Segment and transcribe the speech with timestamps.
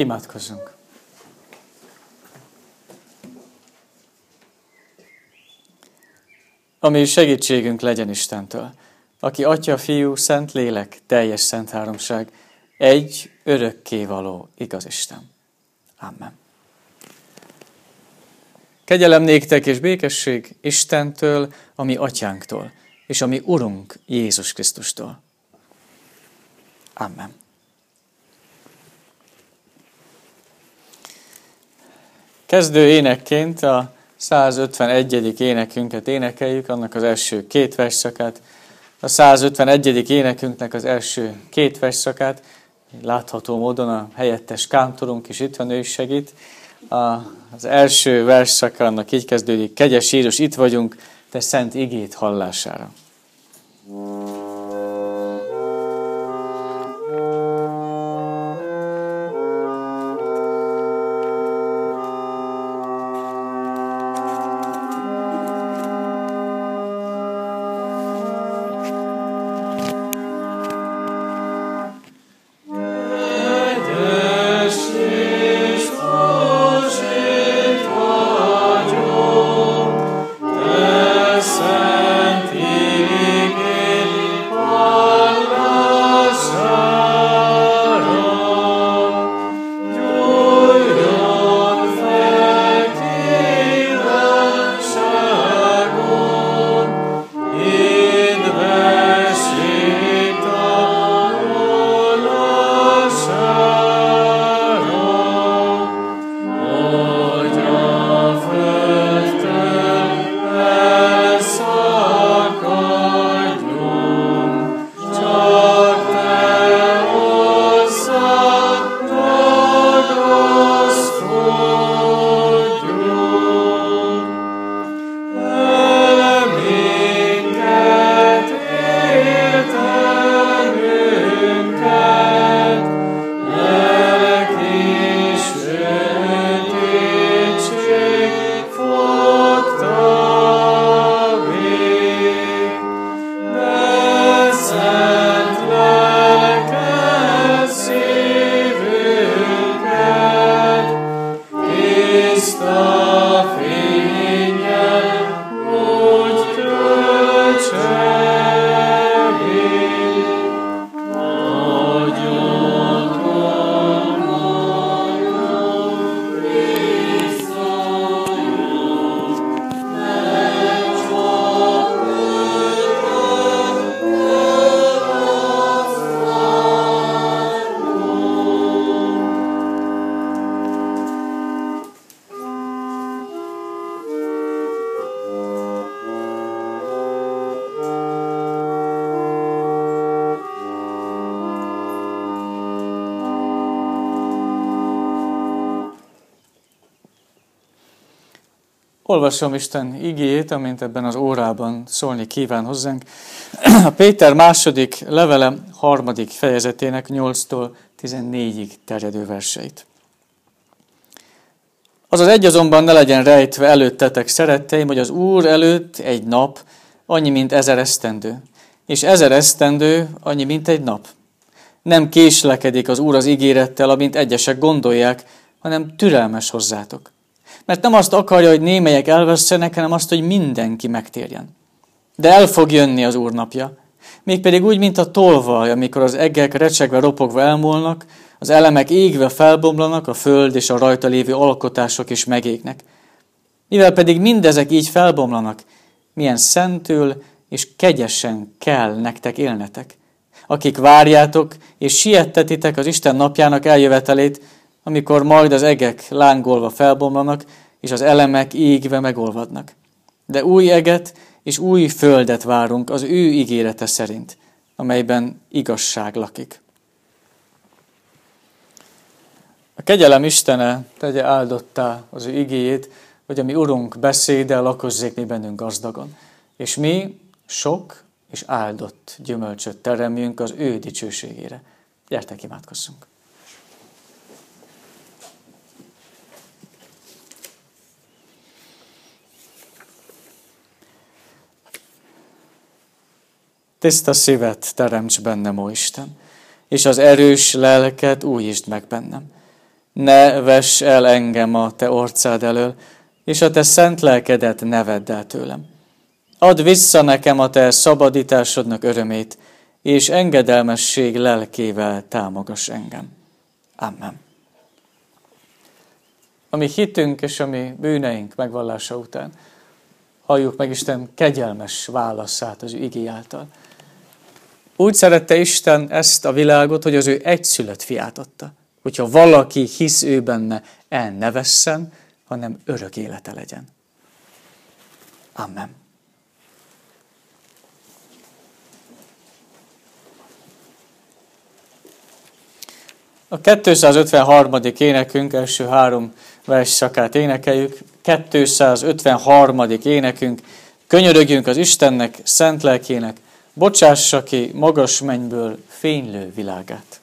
[0.00, 0.72] Imádkozzunk!
[6.78, 8.72] Ami segítségünk legyen Istentől,
[9.18, 12.32] aki Atya, Fiú, Szent Lélek, teljes Szent Háromság,
[12.76, 15.30] egy örökké való igaz Isten.
[15.98, 16.38] Amen.
[18.84, 22.72] Kegyelem néktek és békesség Istentől, ami atyánktól,
[23.06, 25.22] és ami Urunk Jézus Krisztustól.
[26.94, 27.34] Amen.
[32.50, 35.40] Kezdő énekként a 151.
[35.40, 38.40] énekünket énekeljük, annak az első két versszakát.
[39.00, 40.10] A 151.
[40.10, 42.42] énekünknek az első két versszakát,
[43.02, 46.34] látható módon a helyettes kántorunk is itt van, ő is segít.
[46.88, 46.96] A,
[47.54, 50.96] az első versszaka annak így kezdődik, kegyes Jézus, itt vagyunk,
[51.30, 52.90] te szent igét hallására.
[53.92, 54.49] Mm.
[199.30, 203.02] Olvasom Isten igét, amint ebben az órában szólni kíván hozzánk.
[203.84, 207.68] A Péter második levele harmadik fejezetének 8-tól
[208.02, 209.86] 14-ig terjedő verseit.
[212.08, 216.58] Az az egy azonban ne legyen rejtve előttetek, szeretteim, hogy az Úr előtt egy nap
[217.06, 218.42] annyi, mint ezer esztendő,
[218.86, 221.06] és ezer esztendő annyi, mint egy nap.
[221.82, 225.24] Nem késlekedik az Úr az ígérettel, amint egyesek gondolják,
[225.58, 227.10] hanem türelmes hozzátok
[227.64, 231.56] mert nem azt akarja, hogy némelyek elvesztenek, hanem azt, hogy mindenki megtérjen.
[232.16, 233.76] De el fog jönni az Úr napja.
[234.22, 238.04] Mégpedig úgy, mint a tolvaj, amikor az eggek recsegve, ropogva elmúlnak,
[238.38, 242.80] az elemek égve felbomlanak, a föld és a rajta lévő alkotások is megégnek.
[243.68, 245.62] Mivel pedig mindezek így felbomlanak,
[246.14, 249.96] milyen szentül és kegyesen kell nektek élnetek,
[250.46, 254.40] akik várjátok és siettetitek az Isten napjának eljövetelét,
[254.82, 257.44] amikor majd az egek lángolva felbomlanak,
[257.80, 259.74] és az elemek égve megolvadnak.
[260.26, 264.36] De új eget és új földet várunk az ő ígérete szerint,
[264.76, 266.60] amelyben igazság lakik.
[269.74, 272.90] A kegyelem Istene tegye áldottá az ő igéjét,
[273.26, 276.16] hogy a mi Urunk beszéde lakozzék mi bennünk gazdagon,
[276.56, 281.62] és mi sok és áldott gyümölcsöt teremjünk az ő dicsőségére.
[282.08, 283.09] Gyertek, imádkozzunk!
[293.80, 296.16] Tiszta szívet teremts bennem, ó Isten,
[296.68, 299.22] és az erős lelket újítsd meg bennem.
[299.92, 302.74] Ne vess el engem a te orcád elől,
[303.24, 305.64] és a te szent lelkedet ne vedd el tőlem.
[306.38, 309.38] Add vissza nekem a te szabadításodnak örömét,
[309.82, 313.08] és engedelmesség lelkével támogass engem.
[313.76, 314.20] Amen.
[316.50, 319.32] Ami hitünk és ami bűneink megvallása után,
[320.24, 323.46] halljuk meg Isten kegyelmes válaszát az igé által.
[324.80, 328.52] Úgy szerette Isten ezt a világot, hogy az ő egyszülött fiát adta.
[328.82, 331.92] Hogyha valaki hisz ő benne, el ne vesszen,
[332.24, 333.64] hanem örök élete legyen.
[335.32, 335.68] Amen.
[343.28, 344.60] A 253.
[344.78, 346.12] énekünk első három
[346.44, 347.78] versszakát énekeljük.
[348.28, 349.70] 253.
[349.84, 350.40] énekünk.
[350.86, 353.16] Könyörögjünk az Istennek, szent lelkének,
[353.52, 357.00] bocsássa ki magas mennyből fénylő világát.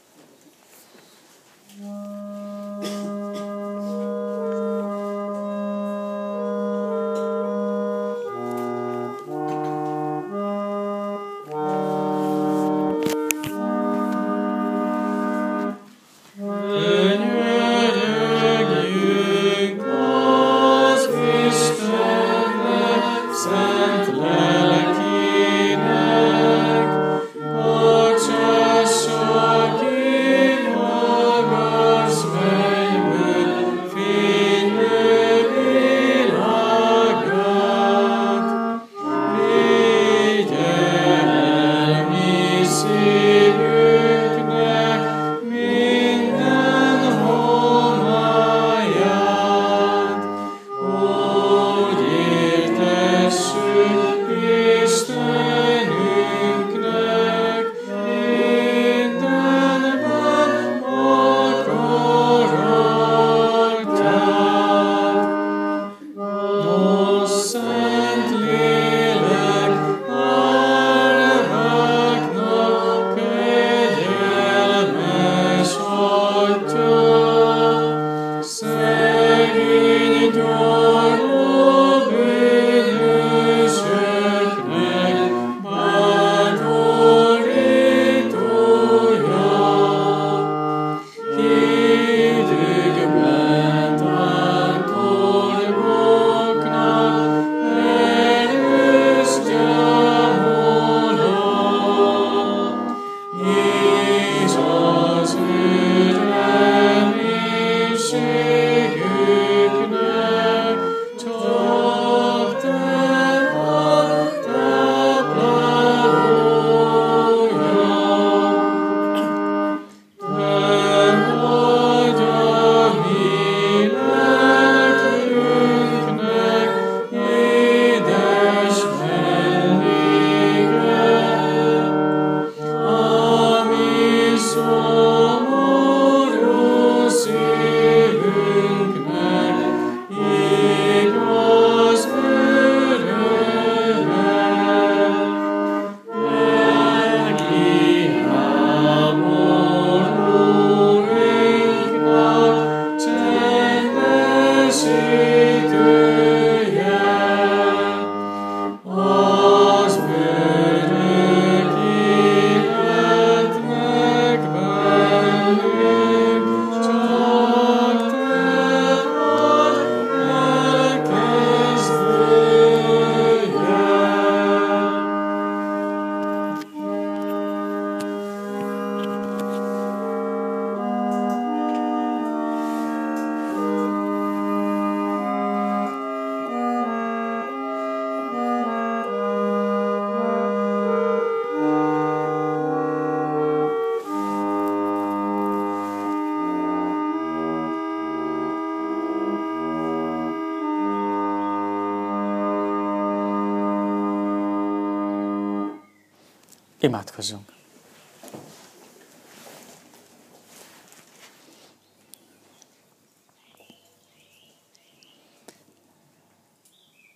[206.87, 207.53] Imádkozzunk.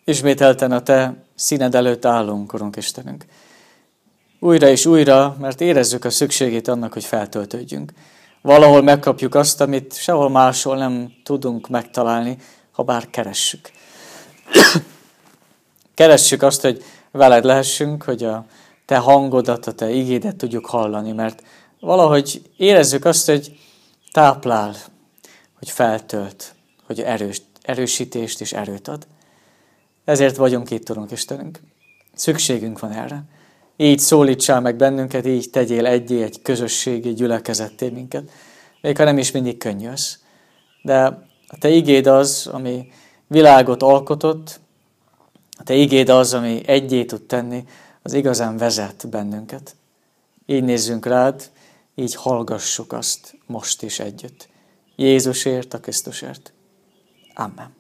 [0.04, 3.26] Ismételten a Te színed előtt állunk, Urunk Istenünk.
[4.40, 7.92] Újra és újra, mert érezzük a szükségét annak, hogy feltöltődjünk.
[8.42, 12.38] Valahol megkapjuk azt, amit sehol máshol nem tudunk megtalálni,
[12.72, 13.72] ha bár keressük.
[15.94, 18.46] keressük azt, hogy veled lehessünk, hogy a
[18.92, 21.44] te hangodat, a te igédet tudjuk hallani, mert
[21.80, 23.60] valahogy érezzük azt, hogy
[24.12, 24.76] táplál,
[25.58, 26.56] hogy feltölt,
[26.86, 29.08] hogy erős, erősítést és erőt ad.
[30.06, 31.60] Ezért vagyunk itt, Urunk Istenünk.
[32.14, 33.24] Szükségünk van erre.
[33.78, 38.32] Így szólítsál meg bennünket, így tegyél egyé egy közösségi gyülekezetté minket.
[38.82, 40.20] Még ha nem is mindig könnyű az.
[40.82, 41.04] De
[41.48, 42.92] a te igéd az, ami
[43.28, 44.60] világot alkotott,
[45.58, 47.66] a te igéd az, ami egyé tud tenni,
[48.02, 49.76] az igazán vezet bennünket.
[50.46, 51.50] Így nézzünk rád,
[51.96, 54.50] így hallgassuk azt most is együtt.
[54.96, 56.54] Jézusért, a Krisztusért.
[57.34, 57.80] Amen.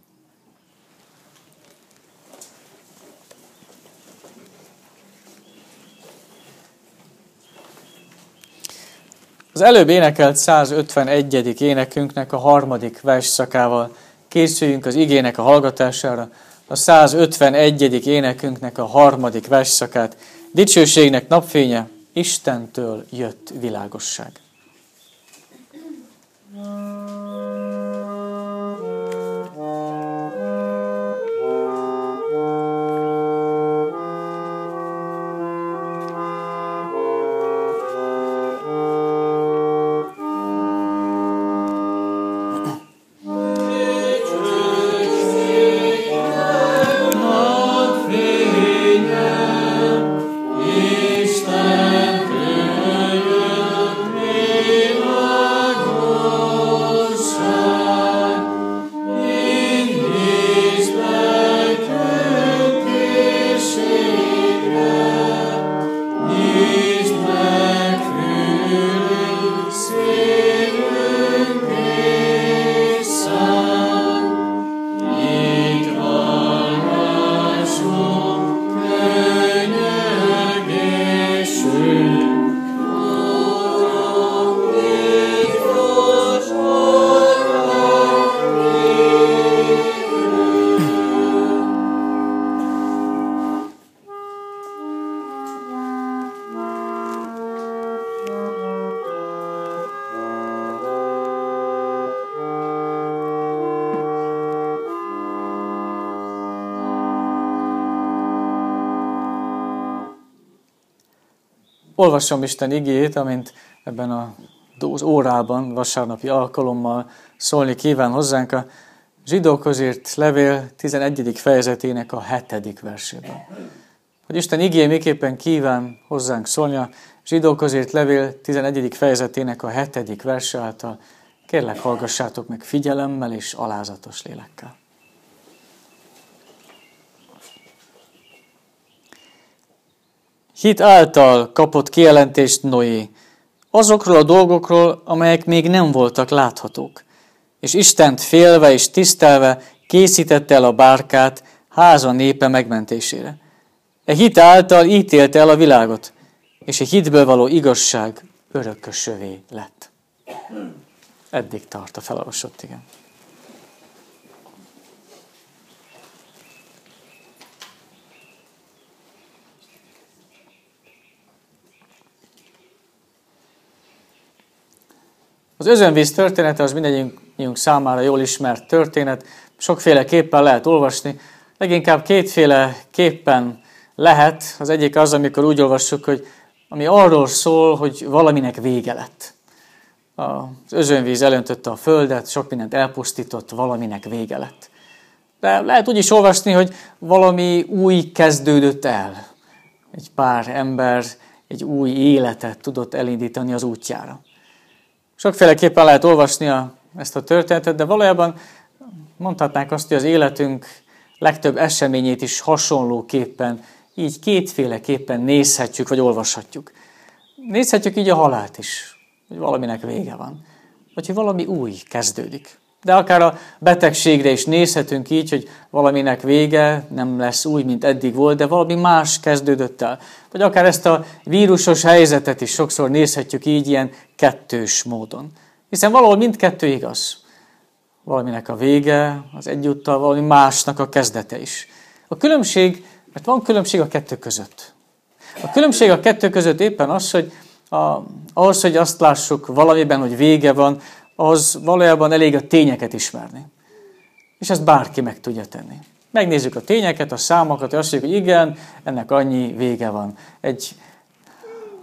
[9.53, 11.61] Az előbb énekelt 151.
[11.61, 13.95] énekünknek a harmadik versszakával
[14.27, 16.29] készüljünk az igének a hallgatására.
[16.71, 18.07] A 151.
[18.07, 20.17] énekünknek a harmadik versszakát.
[20.51, 24.31] Dicsőségnek napfénye, Istentől jött világosság.
[112.01, 113.53] Olvasom Isten igét, amint
[113.83, 114.35] ebben a
[114.79, 118.65] az órában, vasárnapi alkalommal szólni kíván hozzánk a
[119.25, 121.37] zsidókhoz írt levél 11.
[121.39, 122.79] fejezetének a 7.
[122.79, 123.45] versében.
[124.25, 126.89] Hogy Isten igé miképpen kíván hozzánk szólni a
[127.25, 128.95] zsidókhoz írt levél 11.
[128.95, 130.21] fejezetének a 7.
[130.21, 130.99] verse által,
[131.47, 134.80] kérlek hallgassátok meg figyelemmel és alázatos lélekkel.
[140.61, 143.09] Hit által kapott kijelentést Noé,
[143.69, 147.03] azokról a dolgokról, amelyek még nem voltak láthatók.
[147.59, 153.37] És Istent félve és tisztelve készítette el a bárkát háza népe megmentésére.
[154.05, 156.13] E hit által ítélte el a világot,
[156.65, 159.91] és a hitből való igazság örökösövé lett.
[161.29, 162.83] Eddig tart a felolvasott, igen.
[175.61, 179.25] Az özönvíz története az mindegyünk számára jól ismert történet,
[179.57, 181.19] sokféle képpen lehet olvasni,
[181.57, 183.61] leginkább kétféle képpen
[183.95, 184.43] lehet.
[184.59, 186.27] Az egyik az, amikor úgy olvassuk, hogy
[186.69, 189.33] ami arról szól, hogy valaminek vége lett.
[190.15, 194.69] Az özönvíz elöntötte a földet, sok mindent elpusztított, valaminek vége lett.
[195.39, 199.27] De lehet úgy is olvasni, hogy valami új kezdődött el.
[199.91, 201.03] Egy pár ember
[201.47, 204.21] egy új életet tudott elindítani az útjára.
[205.21, 208.35] Sokféleképpen lehet olvasni a, ezt a történetet, de valójában
[209.17, 210.65] mondhatnánk azt, hogy az életünk
[211.17, 213.63] legtöbb eseményét is hasonlóképpen,
[213.95, 216.71] így kétféleképpen nézhetjük, vagy olvashatjuk.
[217.35, 220.45] Nézhetjük így a halált is, hogy valaminek vége van,
[220.93, 222.59] vagy hogy valami új kezdődik.
[222.83, 228.15] De akár a betegségre is nézhetünk így, hogy valaminek vége nem lesz úgy, mint eddig
[228.15, 229.99] volt, de valami más kezdődött el.
[230.31, 235.31] Vagy akár ezt a vírusos helyzetet is sokszor nézhetjük így, ilyen kettős módon.
[235.69, 237.17] Hiszen valahol mindkettő igaz.
[238.03, 241.67] Valaminek a vége, az egyúttal valami másnak a kezdete is.
[242.07, 244.73] A különbség, mert van különbség a kettő között.
[245.41, 247.31] A különbség a kettő között éppen az, hogy
[247.69, 250.81] a, ahhoz, hogy azt lássuk valamiben, hogy vége van,
[251.21, 253.45] az valójában elég a tényeket ismerni.
[254.39, 255.79] És ezt bárki meg tudja tenni.
[256.11, 260.17] Megnézzük a tényeket, a számokat, és azt mondjuk, hogy igen, ennek annyi vége van.
[260.41, 260.75] Egy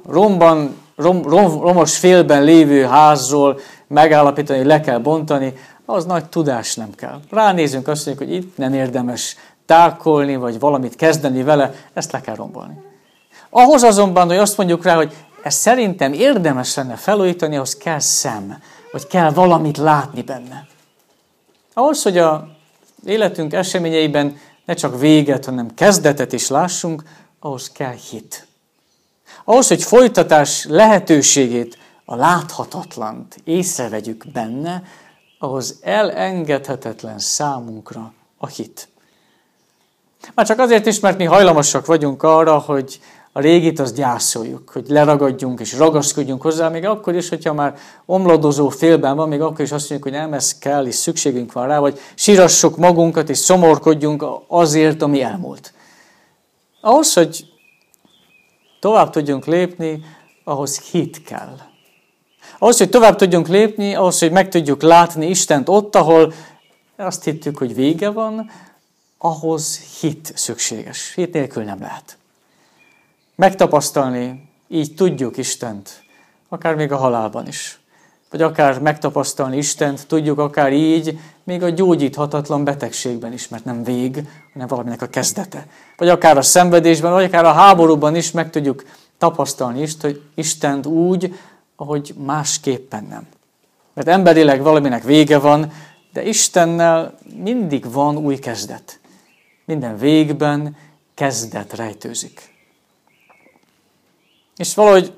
[0.09, 5.52] romban, rom, rom, romos félben lévő házról megállapítani, hogy le kell bontani,
[5.85, 7.21] az nagy tudás nem kell.
[7.30, 12.35] Ránézünk, azt mondjuk, hogy itt nem érdemes tákolni, vagy valamit kezdeni vele, ezt le kell
[12.35, 12.80] rombolni.
[13.50, 18.62] Ahhoz azonban, hogy azt mondjuk rá, hogy ez szerintem érdemes lenne felújítani, ahhoz kell szem,
[18.92, 20.66] vagy kell valamit látni benne.
[21.75, 22.49] Ahhoz, hogy a
[23.04, 27.02] életünk eseményeiben ne csak véget, hanem kezdetet is lássunk,
[27.40, 28.47] ahhoz kell hit.
[29.45, 34.83] Ahhoz, hogy folytatás lehetőségét, a láthatatlant észrevegyük benne,
[35.38, 38.88] ahhoz elengedhetetlen számunkra a hit.
[40.35, 43.00] Már csak azért is, mert mi hajlamosak vagyunk arra, hogy
[43.38, 48.68] a régit azt gyászoljuk, hogy leragadjunk és ragaszkodjunk hozzá, még akkor is, hogyha már omladozó
[48.68, 51.78] félben van, még akkor is azt mondjuk, hogy nem, ez kell, és szükségünk van rá,
[51.78, 55.72] vagy sírassuk magunkat, és szomorkodjunk azért, ami elmúlt.
[56.81, 57.44] Ahhoz, hogy
[58.81, 60.05] tovább tudjunk lépni,
[60.44, 61.57] ahhoz hit kell.
[62.59, 66.33] Ahhoz, hogy tovább tudjunk lépni, ahhoz, hogy meg tudjuk látni Istent ott, ahol
[66.96, 68.51] azt hittük, hogy vége van,
[69.18, 71.14] ahhoz hit szükséges.
[71.14, 72.17] Hit nélkül nem lehet.
[73.38, 76.03] Megtapasztalni, így tudjuk Istent,
[76.48, 77.81] akár még a halálban is.
[78.31, 84.29] Vagy akár megtapasztalni Istent, tudjuk akár így, még a gyógyíthatatlan betegségben is, mert nem vég,
[84.53, 85.66] hanem valaminek a kezdete.
[85.96, 88.85] Vagy akár a szenvedésben, vagy akár a háborúban is meg tudjuk
[89.18, 91.35] tapasztalni is, hogy Istent úgy,
[91.77, 93.27] ahogy másképpen nem.
[93.94, 95.72] Mert emberileg valaminek vége van,
[96.12, 99.01] de Istennel mindig van új kezdet.
[99.64, 100.77] Minden végben
[101.14, 102.57] kezdet rejtőzik.
[104.59, 105.12] És valahogy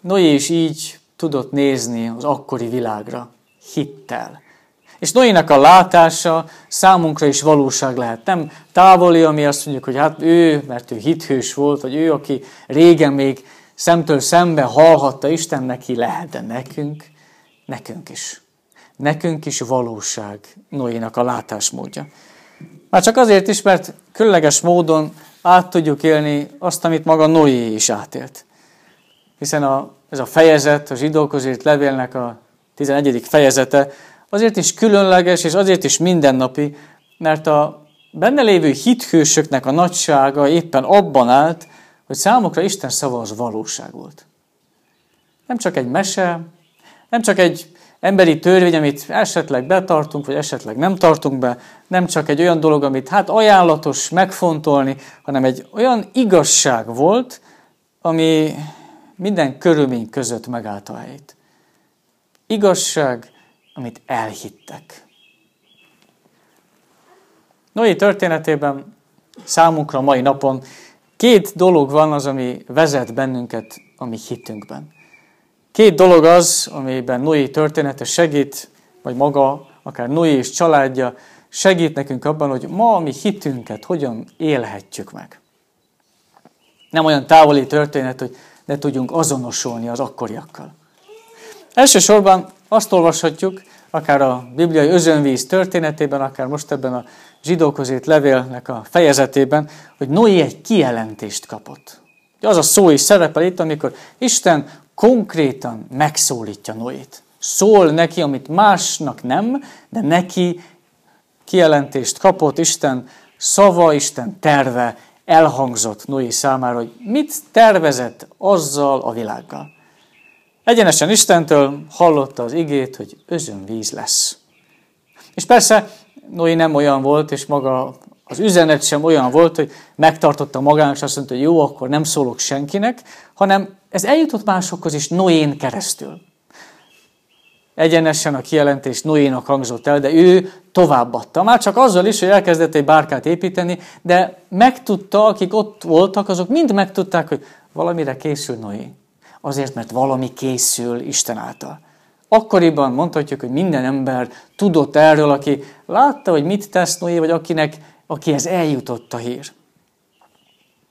[0.00, 3.30] Noé is így tudott nézni az akkori világra,
[3.72, 4.42] hittel.
[4.98, 8.24] És Noének a látása számunkra is valóság lehet.
[8.24, 12.44] Nem távoli, ami azt mondjuk, hogy hát ő, mert ő hithős volt, vagy ő, aki
[12.66, 17.04] régen még szemtől szembe hallhatta Isten, neki lehet, de nekünk,
[17.66, 18.40] nekünk is.
[18.96, 22.06] Nekünk is valóság Noénak a látásmódja.
[22.90, 25.12] Már csak azért is, mert különleges módon
[25.42, 28.44] át tudjuk élni azt, amit maga Noé is átélt.
[29.38, 32.38] Hiszen a, ez a fejezet, a zsidókhoz írt levélnek a
[32.74, 33.22] 11.
[33.24, 33.90] fejezete
[34.28, 36.76] azért is különleges, és azért is mindennapi,
[37.18, 41.66] mert a benne lévő hithősöknek a nagysága éppen abban állt,
[42.06, 44.26] hogy számukra Isten szava az valóság volt.
[45.46, 46.40] Nem csak egy mese,
[47.08, 52.28] nem csak egy emberi törvény, amit esetleg betartunk, vagy esetleg nem tartunk be, nem csak
[52.28, 57.40] egy olyan dolog, amit hát ajánlatos megfontolni, hanem egy olyan igazság volt,
[58.00, 58.54] ami
[59.16, 61.36] minden körülmény között megállt a helyét.
[62.46, 63.30] Igazság,
[63.74, 65.04] amit elhittek.
[67.72, 68.94] Noé történetében
[69.44, 70.62] számunkra mai napon
[71.16, 74.94] két dolog van az, ami vezet bennünket a mi hitünkben.
[75.72, 78.70] Két dolog az, amiben Noé története segít,
[79.02, 81.14] vagy maga, akár Noé és családja
[81.48, 85.40] segít nekünk abban, hogy ma a mi hitünket hogyan élhetjük meg.
[86.90, 90.74] Nem olyan távoli történet, hogy ne tudjunk azonosulni az akkoriakkal.
[91.74, 97.04] Elsősorban azt olvashatjuk, akár a bibliai özönvíz történetében, akár most ebben a
[97.42, 102.00] zsidókhoz írt levélnek a fejezetében, hogy Noé egy kijelentést kapott.
[102.40, 107.22] Az a szó is szerepel itt, amikor Isten konkrétan megszólítja Noét.
[107.38, 110.60] Szól neki, amit másnak nem, de neki
[111.44, 114.96] kijelentést kapott Isten szava, Isten terve
[115.26, 119.74] elhangzott Noé számára, hogy mit tervezett azzal a világgal.
[120.64, 124.38] Egyenesen Istentől hallotta az igét, hogy özönvíz lesz.
[125.34, 125.90] És persze
[126.30, 131.02] Noé nem olyan volt, és maga az üzenet sem olyan volt, hogy megtartotta magának, és
[131.02, 133.02] azt mondta, hogy jó, akkor nem szólok senkinek,
[133.34, 136.20] hanem ez eljutott másokhoz is Noén keresztül.
[137.76, 141.42] Egyenesen a kijelentés Noénak hangzott el, de ő továbbadta.
[141.42, 146.48] Már csak azzal is, hogy elkezdett egy bárkát építeni, de megtudta, akik ott voltak, azok
[146.48, 148.92] mind megtudták, hogy valamire készül Noé.
[149.40, 151.80] Azért, mert valami készül Isten által.
[152.28, 157.76] Akkoriban mondhatjuk, hogy minden ember tudott erről, aki látta, hogy mit tesz Noé, vagy akinek,
[158.06, 159.52] akihez eljutott a hír.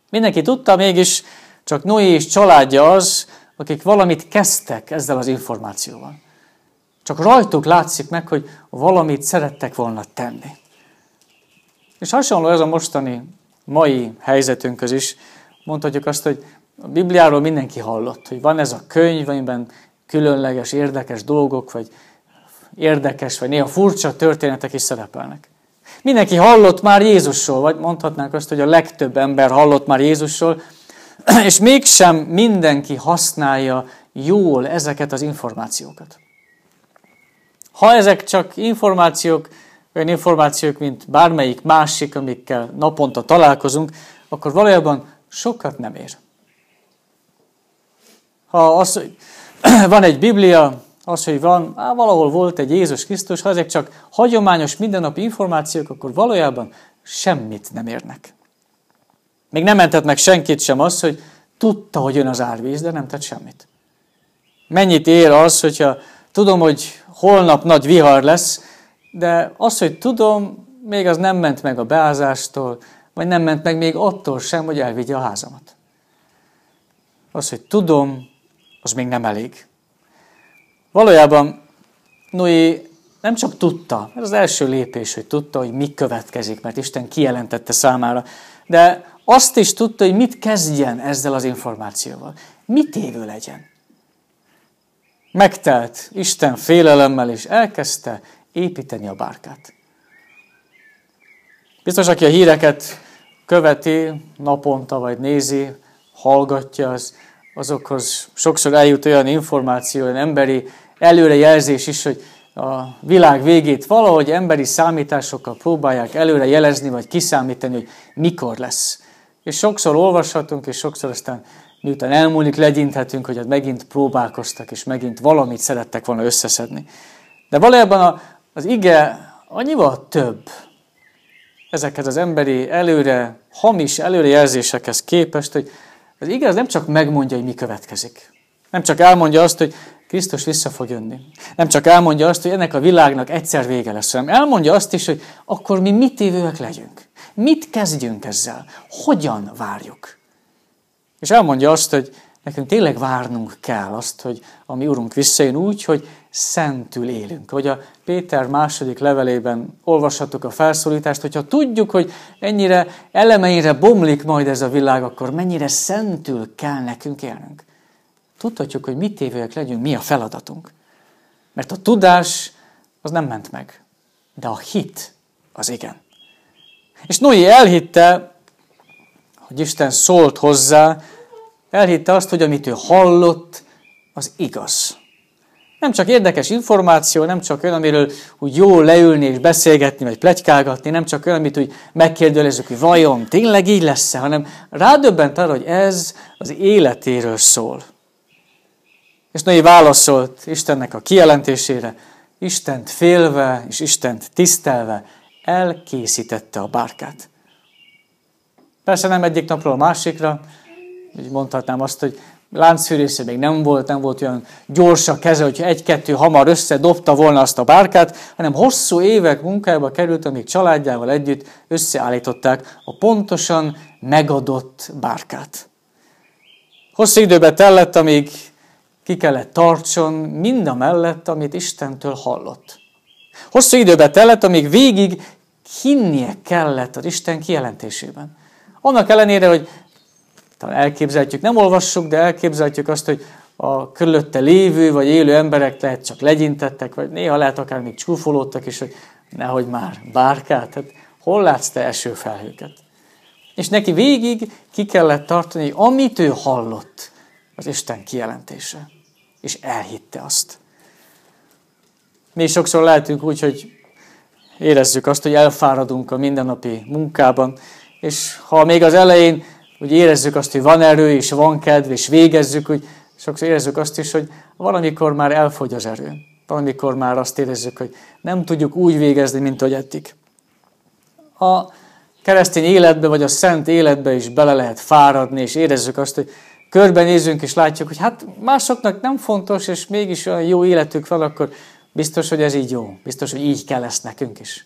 [0.09, 1.23] Mindenki tudta, mégis
[1.63, 6.23] csak Noé és családja az, akik valamit kezdtek ezzel az információval.
[7.05, 10.57] Csak rajtuk látszik meg, hogy valamit szerettek volna tenni.
[11.99, 13.23] És hasonló ez a mostani
[13.63, 15.15] mai helyzetünkhöz is.
[15.63, 16.43] Mondhatjuk azt, hogy
[16.81, 19.67] a Bibliáról mindenki hallott, hogy van ez a könyv, amiben
[20.07, 21.87] különleges, érdekes dolgok, vagy
[22.75, 25.49] érdekes, vagy néha furcsa történetek is szerepelnek.
[26.01, 30.61] Mindenki hallott már Jézusról, vagy mondhatnánk azt, hogy a legtöbb ember hallott már Jézusról,
[31.45, 36.19] és mégsem mindenki használja jól ezeket az információkat.
[37.75, 39.49] Ha ezek csak információk,
[39.93, 43.91] olyan információk, mint bármelyik másik, amikkel naponta találkozunk,
[44.29, 46.17] akkor valójában sokat nem ér.
[48.47, 49.17] Ha az, hogy
[49.89, 54.05] van egy Biblia, az, hogy van, á, valahol volt egy Jézus Krisztus, ha ezek csak
[54.09, 58.33] hagyományos mindennapi információk, akkor valójában semmit nem érnek.
[59.49, 61.21] Még nem mentett meg senkit sem az, hogy
[61.57, 63.67] tudta, hogy jön az árvíz, de nem tett semmit.
[64.67, 65.97] Mennyit ér az, hogyha
[66.31, 68.61] tudom, hogy holnap nagy vihar lesz,
[69.11, 72.77] de az, hogy tudom, még az nem ment meg a beázástól,
[73.13, 75.75] vagy nem ment meg még attól sem, hogy elvigye a házamat.
[77.31, 78.29] Az, hogy tudom,
[78.81, 79.65] az még nem elég.
[80.91, 81.61] Valójában
[82.31, 82.89] Noé
[83.21, 87.73] nem csak tudta, ez az első lépés, hogy tudta, hogy mi következik, mert Isten kijelentette
[87.73, 88.23] számára,
[88.67, 92.33] de azt is tudta, hogy mit kezdjen ezzel az információval.
[92.65, 93.73] Mit évő legyen.
[95.35, 98.21] Megtelt Isten félelemmel, és elkezdte
[98.51, 99.73] építeni a bárkát.
[101.83, 102.83] Biztos, aki a híreket
[103.45, 105.67] követi naponta, vagy nézi,
[106.13, 107.15] hallgatja, az,
[107.53, 110.67] azokhoz sokszor eljut olyan információ, olyan emberi
[110.99, 117.89] előrejelzés is, hogy a világ végét valahogy emberi számításokkal próbálják előre jelezni, vagy kiszámítani, hogy
[118.13, 119.01] mikor lesz.
[119.43, 121.43] És sokszor olvashatunk, és sokszor aztán
[121.85, 126.85] miután elmúlik, legyinthetünk, hogy megint próbálkoztak, és megint valamit szerettek volna összeszedni.
[127.49, 128.21] De valójában
[128.53, 130.49] az ige annyival több
[131.71, 135.69] ezekhez az emberi előre, hamis előrejelzésekhez képest, hogy
[136.19, 138.33] az ige az nem csak megmondja, hogy mi következik.
[138.71, 139.73] Nem csak elmondja azt, hogy
[140.07, 141.19] Krisztus vissza fog jönni.
[141.55, 145.05] Nem csak elmondja azt, hogy ennek a világnak egyszer vége lesz, hanem elmondja azt is,
[145.05, 147.01] hogy akkor mi mit évőek legyünk.
[147.33, 148.65] Mit kezdjünk ezzel?
[148.89, 150.14] Hogyan várjuk?
[151.19, 155.83] És elmondja azt, hogy nekünk tényleg várnunk kell azt, hogy a mi Urunk visszajön úgy,
[155.83, 157.51] hogy szentül élünk.
[157.51, 164.47] Vagy a Péter második levelében olvashattuk a felszólítást, hogyha tudjuk, hogy ennyire elemeire bomlik majd
[164.47, 167.63] ez a világ, akkor mennyire szentül kell nekünk élnünk.
[168.37, 170.71] Tudhatjuk, hogy mit tévőek legyünk, mi a feladatunk.
[171.53, 172.51] Mert a tudás
[173.01, 173.83] az nem ment meg,
[174.33, 175.13] de a hit
[175.53, 175.95] az igen.
[177.07, 178.34] És Noé elhitte,
[179.55, 180.97] hogy Isten szólt hozzá,
[181.69, 183.63] elhitte azt, hogy amit ő hallott,
[184.13, 184.97] az igaz.
[185.79, 190.89] Nem csak érdekes információ, nem csak olyan, amiről úgy jó leülni és beszélgetni, vagy plegykálgatni,
[190.89, 195.63] nem csak olyan, amit úgy megkérdőlezzük, hogy vajon tényleg így lesz-e, hanem rádöbbent arra, hogy
[195.63, 197.83] ez az életéről szól.
[199.31, 201.95] És Noé válaszolt Istennek a kijelentésére,
[202.39, 205.05] Istent félve és Istent tisztelve
[205.43, 207.29] elkészítette a bárkát.
[208.85, 210.39] Persze nem egyik napról a másikra,
[211.17, 212.19] úgy mondhatnám azt, hogy
[212.51, 217.41] láncfűrésze még nem volt, nem volt olyan gyors a keze, hogy egy-kettő hamar összedobta volna
[217.41, 224.91] azt a bárkát, hanem hosszú évek munkájába került, amíg családjával együtt összeállították a pontosan megadott
[224.99, 225.69] bárkát.
[226.93, 228.31] Hosszú időbe tellett, amíg
[229.03, 232.79] ki kellett tartson mind a mellett, amit Istentől hallott.
[233.51, 235.21] Hosszú időbe tellett, amíg végig
[235.81, 238.37] hinnie kellett az Isten kijelentésében.
[238.85, 239.67] Annak ellenére, hogy
[240.57, 246.05] talán elképzelhetjük, nem olvassuk, de elképzelhetjük azt, hogy a körülötte lévő vagy élő emberek lehet
[246.05, 248.95] csak legyintettek, vagy néha lehet akár még csúfolódtak is, hogy
[249.29, 250.83] nehogy már bárkát, hát
[251.19, 252.71] hol látsz te esőfelhőket?
[253.55, 257.11] És neki végig ki kellett tartani, amit ő hallott,
[257.55, 258.89] az Isten kijelentése.
[259.41, 260.57] És elhitte azt.
[262.33, 263.71] Mi sokszor lehetünk úgy, hogy
[264.59, 267.57] érezzük azt, hogy elfáradunk a mindennapi munkában,
[268.05, 269.43] és ha még az elején
[269.79, 273.99] hogy érezzük azt, hogy van erő, és van kedv, és végezzük, hogy sokszor érezzük azt
[273.99, 276.11] is, hogy valamikor már elfogy az erő.
[276.47, 280.13] Valamikor már azt érezzük, hogy nem tudjuk úgy végezni, mint ahogy eddig.
[281.39, 281.73] A
[282.23, 286.29] keresztény életbe, vagy a szent életbe is bele lehet fáradni, és érezzük azt, hogy
[286.69, 291.51] körbenézünk, és látjuk, hogy hát másoknak nem fontos, és mégis olyan jó életük van, akkor
[291.91, 292.97] biztos, hogy ez így jó.
[293.03, 294.65] Biztos, hogy így kell lesz nekünk is.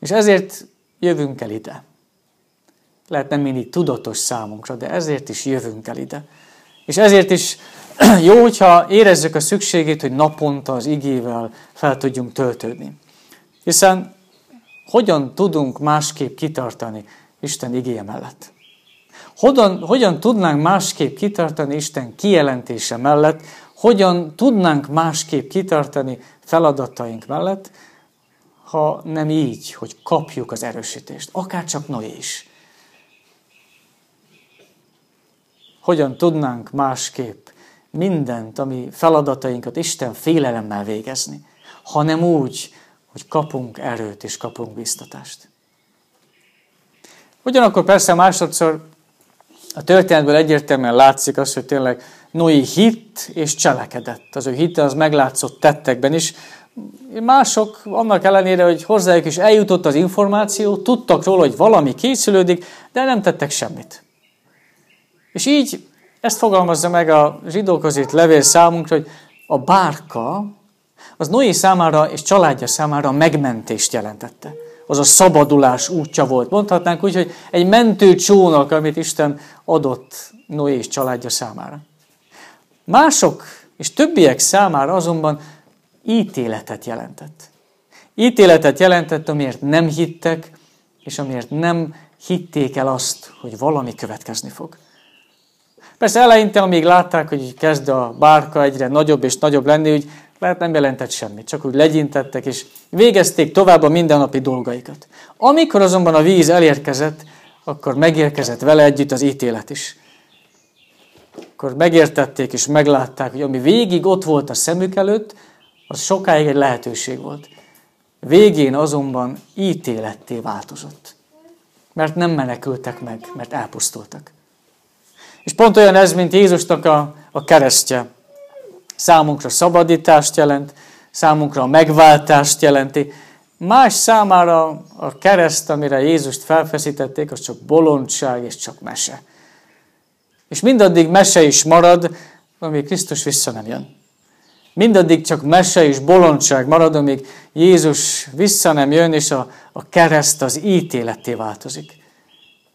[0.00, 0.66] És ezért
[0.98, 1.82] jövünk el ide
[3.08, 6.24] lehet nem mindig tudatos számunkra, de ezért is jövünk el ide.
[6.86, 7.56] És ezért is
[8.28, 12.92] jó, hogyha érezzük a szükségét, hogy naponta az igével fel tudjunk töltődni.
[13.64, 14.14] Hiszen
[14.86, 17.04] hogyan tudunk másképp kitartani
[17.40, 18.52] Isten igéje mellett?
[19.36, 23.40] Hogyan, hogyan tudnánk másképp kitartani Isten kijelentése mellett?
[23.74, 27.70] Hogyan tudnánk másképp kitartani feladataink mellett,
[28.64, 32.48] ha nem így, hogy kapjuk az erősítést, akár csak Noé is.
[35.82, 37.46] Hogyan tudnánk másképp
[37.90, 41.50] mindent, ami feladatainkat Isten félelemmel végezni.
[41.82, 42.74] hanem úgy,
[43.06, 45.48] hogy kapunk erőt és kapunk biztatást.
[47.42, 48.84] Ugyanakkor persze másodszor
[49.74, 54.36] a történetből egyértelműen látszik az, hogy tényleg Noé hit és cselekedett.
[54.36, 56.34] Az ő hite az meglátszott tettekben is.
[57.20, 63.04] Mások annak ellenére, hogy hozzájuk is eljutott az információ, tudtak róla, hogy valami készülődik, de
[63.04, 64.02] nem tettek semmit.
[65.32, 65.86] És így
[66.20, 69.06] ezt fogalmazza meg a zsidókhoz itt levél számunkra, hogy
[69.46, 70.44] a bárka
[71.16, 74.54] az Noé számára és családja számára megmentést jelentette.
[74.86, 76.50] Az a szabadulás útja volt.
[76.50, 81.78] Mondhatnánk úgy, hogy egy mentő csónak, amit Isten adott Noé és családja számára.
[82.84, 83.44] Mások
[83.76, 85.40] és többiek számára azonban
[86.04, 87.50] ítéletet jelentett.
[88.14, 90.50] Ítéletet jelentett, amiért nem hittek,
[91.04, 91.94] és amiért nem
[92.26, 94.76] hitték el azt, hogy valami következni fog.
[96.02, 100.58] Persze eleinte, amíg látták, hogy kezd a bárka egyre nagyobb és nagyobb lenni, úgy lehet
[100.58, 105.08] nem jelentett semmit, csak úgy legyintettek, és végezték tovább a mindennapi dolgaikat.
[105.36, 107.20] Amikor azonban a víz elérkezett,
[107.64, 109.96] akkor megérkezett vele együtt az ítélet is.
[111.52, 115.34] Akkor megértették és meglátták, hogy ami végig ott volt a szemük előtt,
[115.88, 117.48] az sokáig egy lehetőség volt.
[118.20, 121.14] Végén azonban ítéletté változott.
[121.92, 124.30] Mert nem menekültek meg, mert elpusztultak.
[125.42, 128.06] És pont olyan ez, mint Jézusnak a, a keresztje.
[128.96, 130.74] Számunkra szabadítást jelent,
[131.10, 133.12] számunkra a megváltást jelenti.
[133.56, 139.22] Más számára a kereszt, amire Jézust felfeszítették, az csak bolondság és csak mese.
[140.48, 142.16] És mindaddig mese is marad,
[142.58, 143.96] amíg Krisztus vissza nem jön.
[144.74, 150.42] Mindaddig csak mese és bolondság marad, amíg Jézus vissza nem jön, és a, a kereszt
[150.42, 151.92] az ítéletté változik.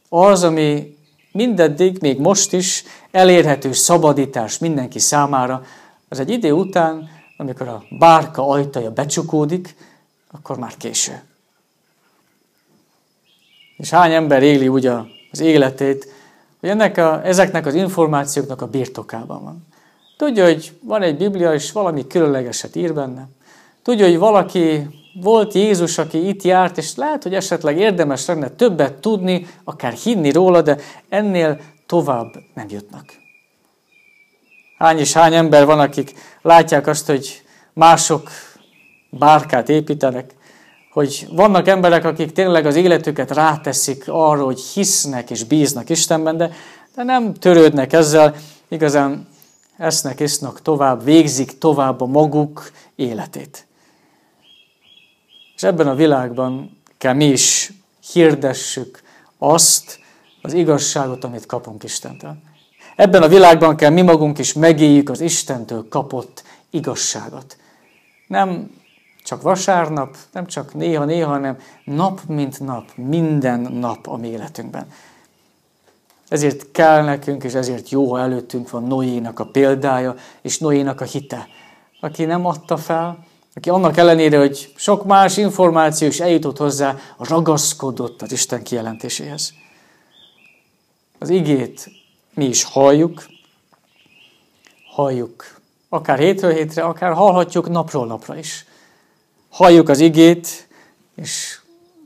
[0.09, 0.96] Az, ami
[1.37, 5.65] mindeddig, még most is elérhető szabadítás mindenki számára,
[6.09, 9.75] az egy idő után, amikor a bárka ajtaja becsukódik,
[10.31, 11.21] akkor már késő.
[13.77, 14.85] És hány ember éli úgy
[15.31, 16.11] az életét,
[16.59, 19.67] hogy ennek a, ezeknek az információknak a birtokában van.
[20.17, 23.27] Tudja, hogy van egy Biblia, és valami különlegeset ír benne.
[23.81, 24.87] Tudja, hogy valaki
[25.21, 30.31] volt Jézus, aki itt járt, és lehet, hogy esetleg érdemes lenne többet tudni, akár hinni
[30.31, 30.77] róla, de
[31.09, 33.05] ennél tovább nem jutnak.
[34.77, 37.41] Hány és hány ember van, akik látják azt, hogy
[37.73, 38.29] mások
[39.09, 40.35] bárkát építenek,
[40.91, 46.51] hogy vannak emberek, akik tényleg az életüket ráteszik arra, hogy hisznek és bíznak Istenben, de,
[46.95, 48.35] de nem törődnek ezzel,
[48.67, 49.27] igazán
[49.77, 53.66] esznek, isznak tovább, végzik tovább a maguk életét.
[55.57, 57.73] És ebben a világban kell mi is
[58.11, 59.01] hirdessük
[59.37, 59.99] azt,
[60.41, 62.35] az igazságot, amit kapunk Istentől.
[62.95, 67.57] Ebben a világban kell mi magunk is megéljük az Istentől kapott igazságot.
[68.27, 68.71] Nem
[69.23, 74.87] csak vasárnap, nem csak néha-néha, hanem nap mint nap, minden nap a mi életünkben.
[76.27, 81.05] Ezért kell nekünk, és ezért jó, ha előttünk van Noénak a példája, és Noénak a
[81.05, 81.47] hite,
[81.99, 83.25] aki nem adta fel,
[83.57, 89.53] aki annak ellenére, hogy sok más információ is eljutott hozzá, ragaszkodott az Isten kijelentéséhez.
[91.19, 91.89] Az igét
[92.33, 93.25] mi is halljuk,
[94.93, 98.65] halljuk akár hétről hétre, akár hallhatjuk napról napra is.
[99.49, 100.67] Halljuk az igét,
[101.15, 101.59] és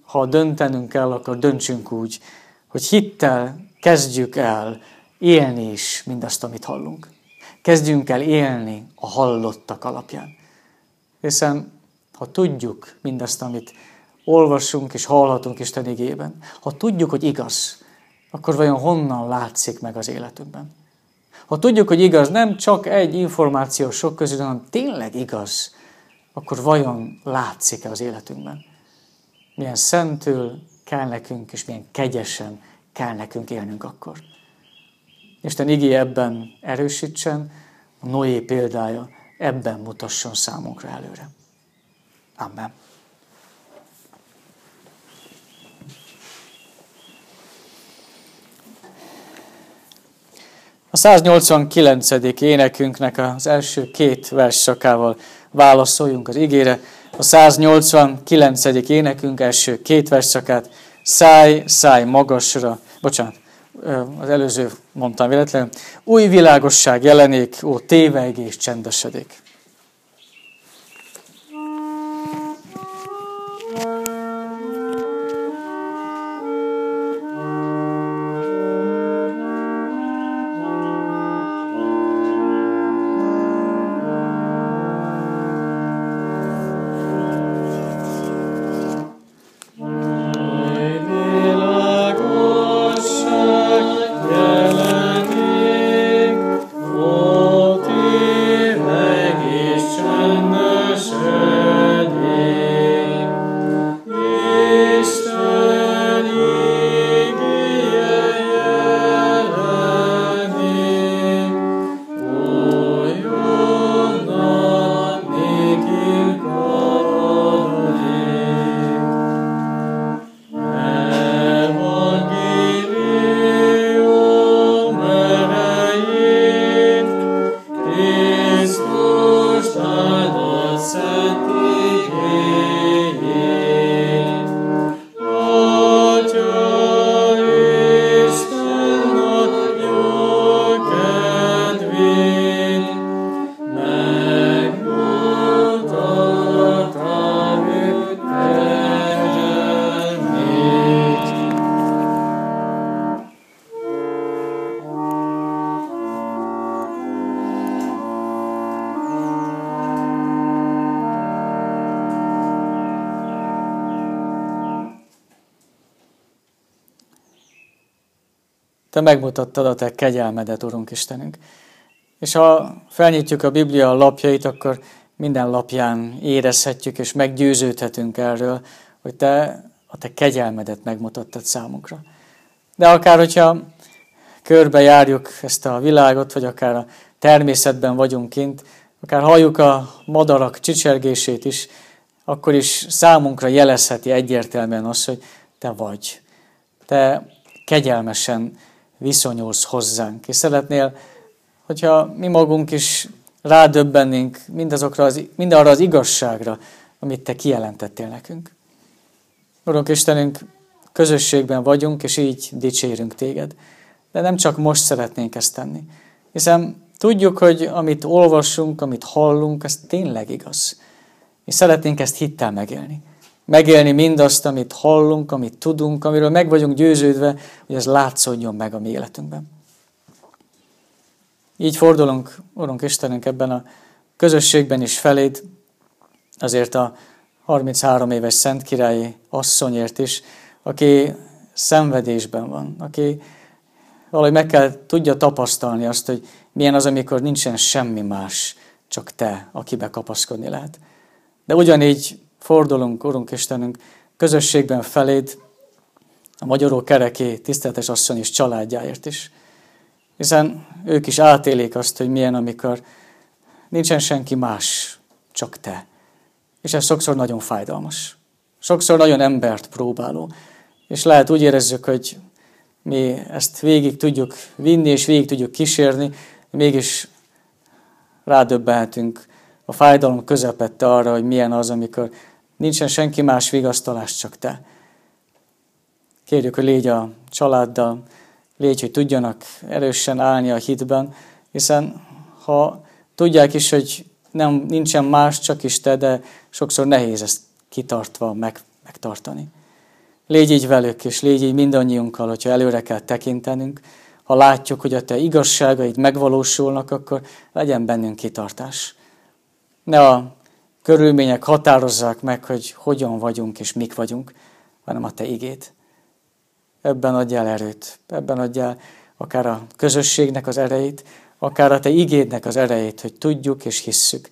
[0.06, 2.20] ha döntenünk kell, akkor döntsünk úgy,
[2.68, 4.82] hogy hittel kezdjük el
[5.18, 7.08] élni is mindazt, amit hallunk.
[7.62, 10.40] Kezdjünk el élni a hallottak alapján.
[11.22, 11.72] Hiszen
[12.14, 13.74] ha tudjuk mindazt, amit
[14.26, 17.84] olvasunk és hallhatunk Isten igében, ha tudjuk, hogy igaz,
[18.32, 20.76] akkor vajon honnan látszik meg az életünkben?
[21.46, 25.76] Ha tudjuk, hogy igaz, nem csak egy információ sok közül, hanem tényleg igaz,
[26.34, 28.66] akkor vajon látszik-e az életünkben?
[29.56, 32.62] Milyen szentül kell nekünk, és milyen kegyesen
[32.94, 34.18] kell nekünk élnünk akkor.
[35.42, 37.52] Isten igé ebben erősítsen,
[38.00, 39.10] a Noé példája
[39.42, 41.30] ebben mutasson számunkra előre.
[42.38, 42.72] Amen.
[50.90, 52.12] A 189.
[52.42, 55.18] énekünknek az első két versszakával
[55.52, 56.80] válaszoljunk az igére.
[57.18, 58.66] A 189.
[58.66, 60.70] énekünk első két versszakát
[61.04, 63.41] száj, száj magasra, bocsánat,
[64.20, 65.70] az előző mondtam véletlenül,
[66.04, 69.42] új világosság jelenik, ó, téveg és csendesedik.
[169.02, 171.38] Te megmutattad a Te kegyelmedet, Urunk Istenünk.
[172.20, 174.80] És ha felnyitjuk a Biblia lapjait, akkor
[175.16, 178.62] minden lapján érezhetjük és meggyőződhetünk erről,
[179.02, 182.00] hogy Te a Te kegyelmedet megmutattad számunkra.
[182.76, 183.58] De akár, hogyha
[184.44, 186.86] körbejárjuk ezt a világot, vagy akár a
[187.20, 188.64] természetben vagyunk kint,
[189.02, 191.68] akár halljuk a madarak csicsergését is,
[192.26, 195.24] akkor is számunkra jelezheti egyértelműen azt, hogy
[195.60, 196.22] te vagy.
[196.86, 197.26] Te
[197.66, 198.70] kegyelmesen
[199.02, 200.28] viszonyulsz hozzánk.
[200.28, 200.96] És szeretnél,
[201.66, 203.08] hogyha mi magunk is
[203.42, 206.60] rádöbbennénk mindazokra az, mindarra az igazságra,
[207.00, 208.56] amit te kijelentettél nekünk.
[209.66, 210.40] Urunk Istenünk,
[210.92, 213.56] közösségben vagyunk, és így dicsérünk téged.
[214.12, 215.84] De nem csak most szeretnénk ezt tenni,
[216.32, 220.80] hiszen tudjuk, hogy amit olvasunk, amit hallunk, ez tényleg igaz.
[221.46, 223.02] És szeretnénk ezt hittel megélni.
[223.46, 228.80] Megélni mindazt, amit hallunk, amit tudunk, amiről meg vagyunk győződve, hogy ez látszódjon meg a
[228.80, 229.50] mi életünkben.
[231.58, 233.64] Így fordulunk, Urunk Istenünk, ebben a
[234.16, 235.44] közösségben is feléd,
[236.38, 236.96] azért a
[237.46, 240.22] 33 éves Szent Királyi asszonyért is,
[240.64, 241.16] aki
[241.54, 243.22] szenvedésben van, aki
[244.10, 248.56] valahogy meg kell tudja tapasztalni azt, hogy milyen az, amikor nincsen semmi más,
[248.88, 250.80] csak te, akibe kapaszkodni lehet.
[251.46, 253.78] De ugyanígy fordulunk, Urunk Istenünk,
[254.18, 255.38] közösségben feléd,
[256.38, 259.32] a magyaró kereké, tiszteletes asszony és családjáért is.
[260.18, 262.82] Hiszen ők is átélik azt, hogy milyen, amikor
[263.70, 265.00] nincsen senki más,
[265.32, 265.86] csak te.
[266.62, 268.18] És ez sokszor nagyon fájdalmas.
[268.60, 270.32] Sokszor nagyon embert próbáló.
[270.88, 272.18] És lehet úgy érezzük, hogy
[272.82, 276.10] mi ezt végig tudjuk vinni, és végig tudjuk kísérni,
[276.50, 277.08] mégis
[278.24, 279.26] rádöbbenhetünk
[279.66, 282.12] a fájdalom közepette arra, hogy milyen az, amikor
[282.62, 284.62] nincsen senki más vigasztalás, csak te.
[286.26, 288.04] Kérjük, hogy légy a családdal,
[288.58, 291.14] légy, hogy tudjanak erősen állni a hitben,
[291.52, 292.02] hiszen
[292.44, 292.86] ha
[293.16, 298.60] tudják is, hogy nem, nincsen más, csak is te, de sokszor nehéz ezt kitartva meg,
[298.84, 299.48] megtartani.
[300.28, 303.80] Légy így velük, és légy így mindannyiunkkal, hogyha előre kell tekintenünk.
[304.24, 308.96] Ha látjuk, hogy a te igazságaid megvalósulnak, akkor legyen bennünk kitartás.
[309.84, 310.36] Ne a
[310.82, 314.34] körülmények határozzák meg, hogy hogyan vagyunk és mik vagyunk,
[314.86, 315.74] hanem a te igét.
[316.82, 318.80] Ebben adjál erőt, ebben adjál
[319.18, 321.04] akár a közösségnek az erejét,
[321.38, 324.30] akár a te igédnek az erejét, hogy tudjuk és hisszük.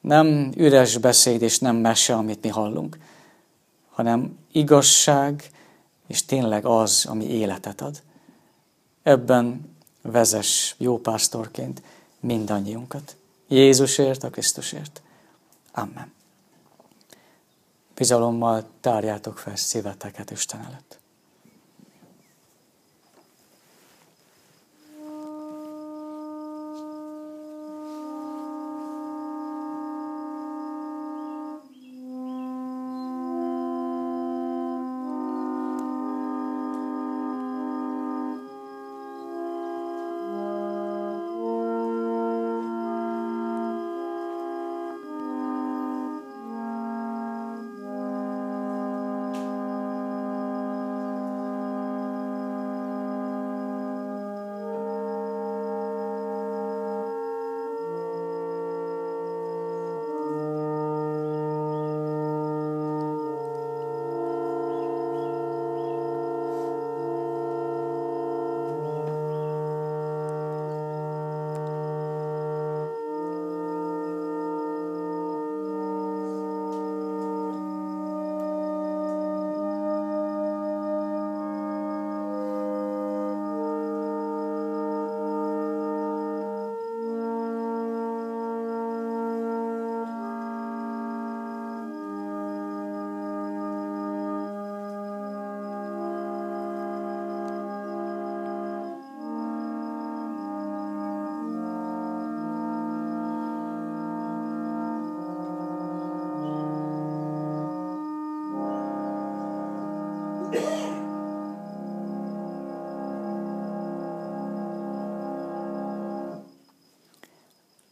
[0.00, 2.98] Nem üres beszéd és nem mese, amit mi hallunk,
[3.90, 5.50] hanem igazság,
[6.06, 8.02] és tényleg az, ami életet ad.
[9.02, 11.82] Ebben vezes jó pásztorként
[12.20, 13.16] mindannyiunkat.
[13.48, 15.02] Jézusért, a Krisztusért.
[15.72, 16.12] Amen.
[17.94, 20.99] Bizalommal tárjátok fel szíveteket Isten előtt.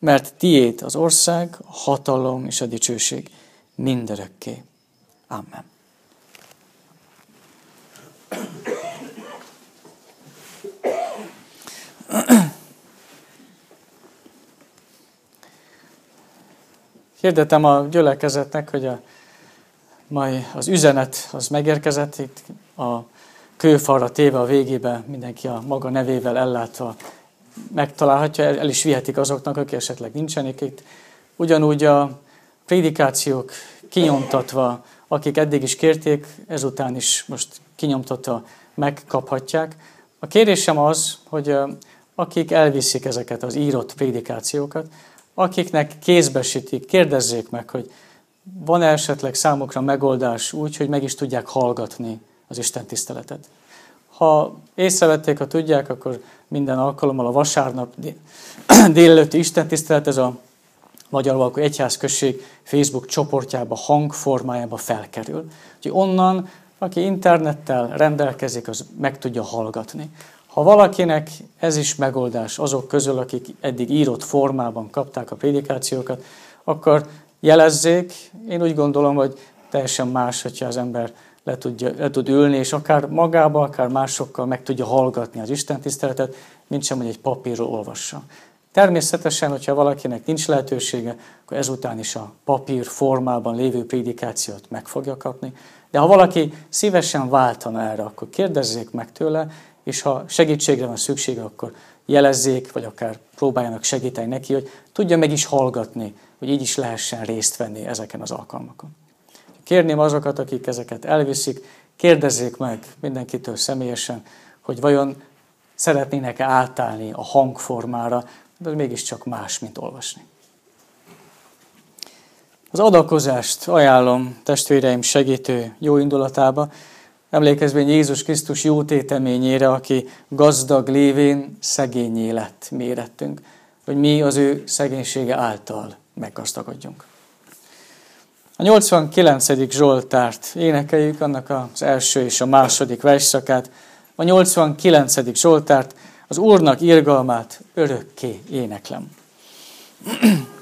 [0.00, 3.30] mert tiéd az ország, a hatalom és a dicsőség
[3.74, 4.62] mindörökké.
[5.26, 5.64] Amen.
[17.20, 19.00] Hirdetem a gyülekezetnek, hogy a,
[20.06, 22.42] majd az üzenet az megérkezett, itt
[22.76, 22.98] a
[23.56, 26.96] kőfalra téve a végébe mindenki a maga nevével ellátva
[27.74, 30.82] megtalálhatja, el is vihetik azoknak, akik esetleg nincsenek itt.
[31.36, 32.20] Ugyanúgy a
[32.66, 33.52] prédikációk
[33.88, 38.44] kinyomtatva, akik eddig is kérték, ezután is most kinyomtatva
[38.74, 39.76] megkaphatják.
[40.18, 41.56] A kérésem az, hogy
[42.14, 44.86] akik elviszik ezeket az írott prédikációkat,
[45.34, 47.90] akiknek kézbesítik, kérdezzék meg, hogy
[48.64, 53.48] van -e esetleg számukra megoldás úgy, hogy meg is tudják hallgatni az Isten tiszteletet.
[54.20, 57.94] Ha észrevették, ha tudják, akkor minden alkalommal a vasárnap
[58.92, 60.36] délelőtti Isten tisztelet, ez a
[61.08, 65.50] Magyar Valkó Egyházközség Facebook csoportjába, hangformájába felkerül.
[65.76, 66.48] Úgyhogy onnan,
[66.78, 70.10] aki internettel rendelkezik, az meg tudja hallgatni.
[70.46, 76.24] Ha valakinek ez is megoldás azok közül, akik eddig írott formában kapták a prédikációkat,
[76.64, 77.06] akkor
[77.40, 78.12] jelezzék.
[78.48, 79.38] Én úgy gondolom, hogy
[79.70, 81.12] teljesen más, hogyha az ember
[81.44, 85.80] le, tudja, le tud ülni, és akár magába, akár másokkal meg tudja hallgatni az Isten
[85.80, 86.34] tiszteletet,
[86.66, 88.22] mint sem, hogy egy papírról olvassa.
[88.72, 95.16] Természetesen, hogyha valakinek nincs lehetősége, akkor ezután is a papír formában lévő prédikációt meg fogja
[95.16, 95.52] kapni.
[95.90, 99.46] De ha valaki szívesen váltana erre, akkor kérdezzék meg tőle,
[99.84, 101.72] és ha segítségre van szüksége, akkor
[102.06, 107.24] jelezzék, vagy akár próbáljanak segíteni neki, hogy tudja meg is hallgatni, hogy így is lehessen
[107.24, 108.90] részt venni ezeken az alkalmakon.
[109.70, 111.64] Kérném azokat, akik ezeket elviszik,
[111.96, 114.22] kérdezzék meg mindenkitől személyesen,
[114.60, 115.22] hogy vajon
[115.74, 118.24] szeretnének-e átállni a hangformára,
[118.58, 120.22] de mégiscsak más, mint olvasni.
[122.70, 126.72] Az adakozást ajánlom testvéreim segítő jó indulatába,
[127.30, 133.40] emlékezvén Jézus Krisztus jó téteményére, aki gazdag lévén szegényé lett mérettünk,
[133.84, 137.04] hogy mi az ő szegénysége által meggazdagodjunk.
[138.60, 139.70] A 89.
[139.70, 143.70] Zsoltárt énekeljük, annak az első és a második versszakát.
[144.14, 145.34] A 89.
[145.34, 145.94] Zsoltárt,
[146.28, 149.10] az Úrnak irgalmát örökké éneklem.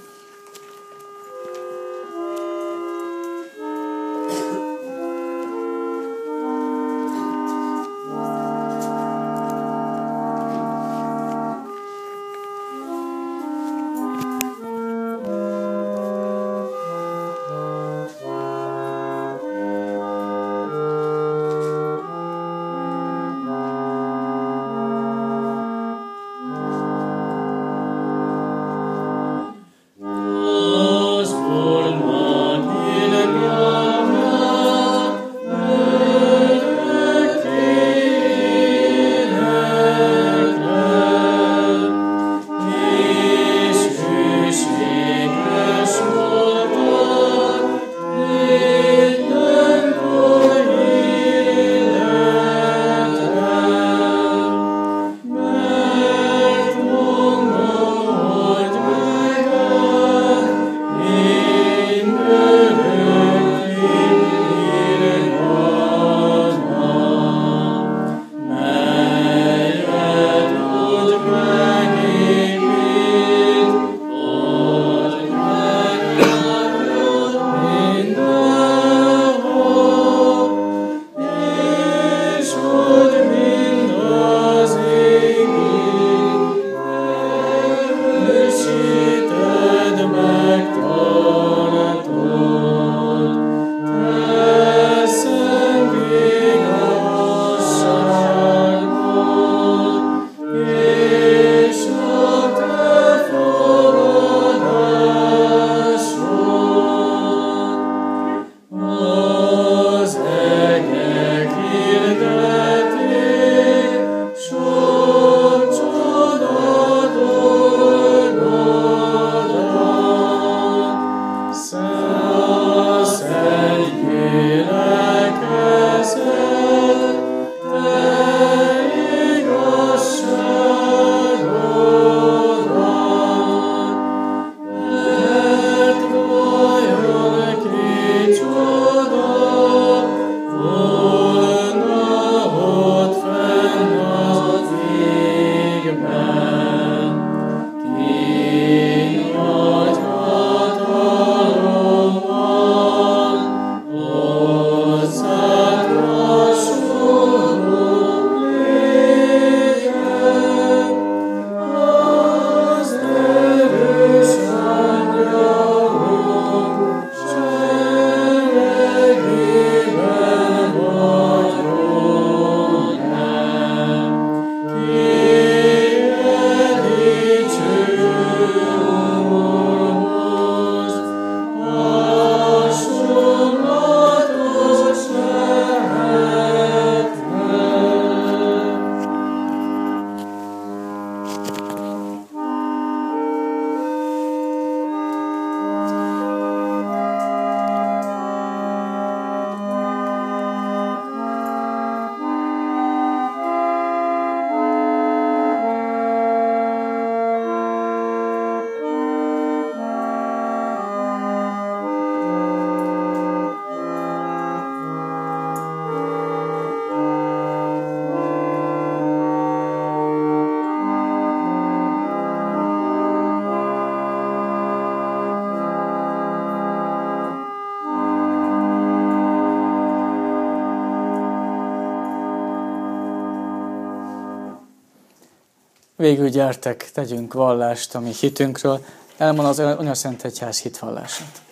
[236.09, 238.85] Végül gyertek, tegyünk vallást a mi hitünkről.
[239.17, 241.43] Elmond az Anyaszent Egyház hitvallását.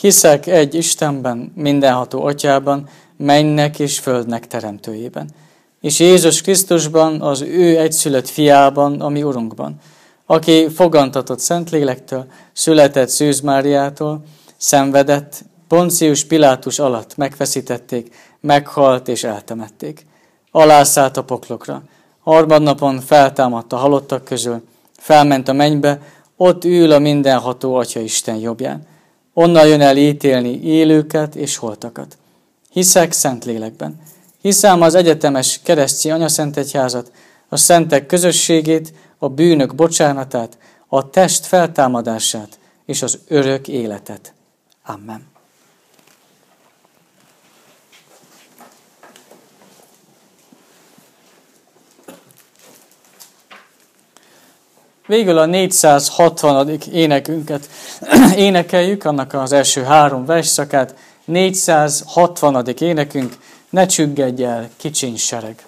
[0.00, 5.30] Hiszek egy Istenben, mindenható atyában, mennek és földnek teremtőjében,
[5.80, 9.76] és Jézus Krisztusban, az ő egyszülött fiában, ami Urunkban,
[10.26, 14.22] aki fogantatott Szentlélektől, született Szűz Máriától,
[14.56, 20.06] szenvedett, Poncius Pilátus alatt megfeszítették, meghalt és eltemették.
[20.50, 21.82] Alászállt a poklokra.
[22.20, 24.62] Harmadnapon feltámadt a halottak közül,
[24.96, 26.00] felment a mennybe,
[26.36, 28.86] ott ül a mindenható Atya Isten jobbján.
[29.32, 32.16] Onnan jön el ítélni élőket és holtakat.
[32.70, 34.00] Hiszek Szentlélekben.
[34.40, 37.12] Hiszem az egyetemes keresztjé anyaszentegyházat,
[37.48, 44.32] a szentek közösségét, a bűnök bocsánatát, a test feltámadását és az örök életet.
[44.84, 45.37] Amen.
[55.08, 56.78] Végül a 460.
[56.92, 57.68] énekünket
[58.36, 60.94] énekeljük, annak az első három versszakát.
[61.24, 62.66] 460.
[62.78, 63.36] énekünk,
[63.70, 65.66] ne csüggedj el, kicsiny sereg.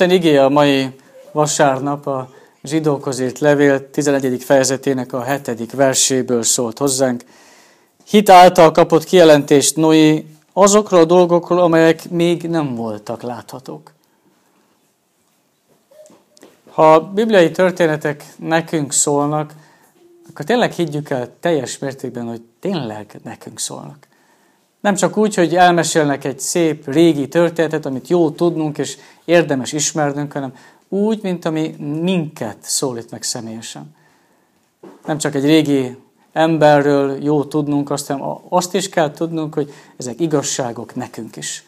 [0.00, 0.94] Isten igéje a mai
[1.32, 2.30] vasárnap a
[2.62, 4.42] zsidókhoz írt levél 11.
[4.42, 5.72] fejezetének a 7.
[5.72, 7.24] verséből szólt hozzánk.
[8.08, 13.92] Hit által kapott kijelentést Noé azokról a dolgokról, amelyek még nem voltak láthatók.
[16.70, 19.54] Ha a bibliai történetek nekünk szólnak,
[20.30, 24.06] akkor tényleg higgyük el teljes mértékben, hogy tényleg nekünk szólnak.
[24.80, 30.32] Nem csak úgy, hogy elmesélnek egy szép régi történetet, amit jó tudnunk és érdemes ismernünk,
[30.32, 30.54] hanem
[30.88, 31.68] úgy, mint ami
[32.02, 33.94] minket szólít meg személyesen.
[35.06, 35.96] Nem csak egy régi
[36.32, 41.64] emberről jó tudnunk, aztán azt is kell tudnunk, hogy ezek igazságok nekünk is.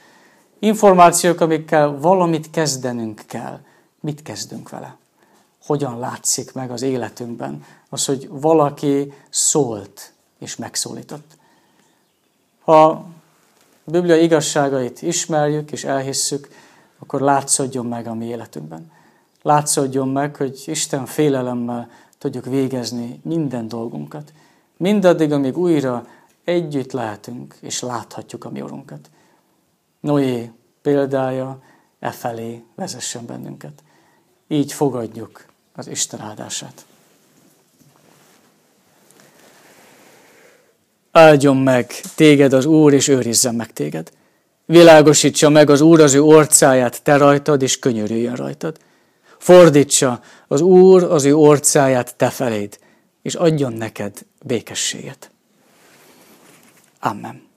[0.58, 3.60] Információk, amikkel valamit kezdenünk kell.
[4.00, 4.96] Mit kezdünk vele?
[5.66, 11.36] Hogyan látszik meg az életünkben az, hogy valaki szólt és megszólított?
[12.64, 13.04] Ha a
[13.84, 16.48] Biblia igazságait ismerjük és elhisszük,
[16.98, 18.90] akkor látszódjon meg a mi életünkben.
[19.42, 24.32] Látszódjon meg, hogy Isten félelemmel tudjuk végezni minden dolgunkat.
[24.76, 26.06] Mindaddig, amíg újra
[26.44, 29.10] együtt lehetünk, és láthatjuk a mi Urunkat.
[30.00, 30.50] Noé
[30.82, 31.62] példája
[31.98, 33.82] e felé vezessen bennünket.
[34.48, 36.84] Így fogadjuk az Isten áldását.
[41.12, 44.10] Áldjon meg téged az Úr, és őrizzen meg téged.
[44.64, 48.76] Világosítsa meg az Úr az ő orcáját te rajtad, és könyörüljön rajtad.
[49.38, 52.78] Fordítsa az Úr az ő orcáját te feléd,
[53.22, 55.30] és adjon neked békességet.
[57.00, 57.51] Amen.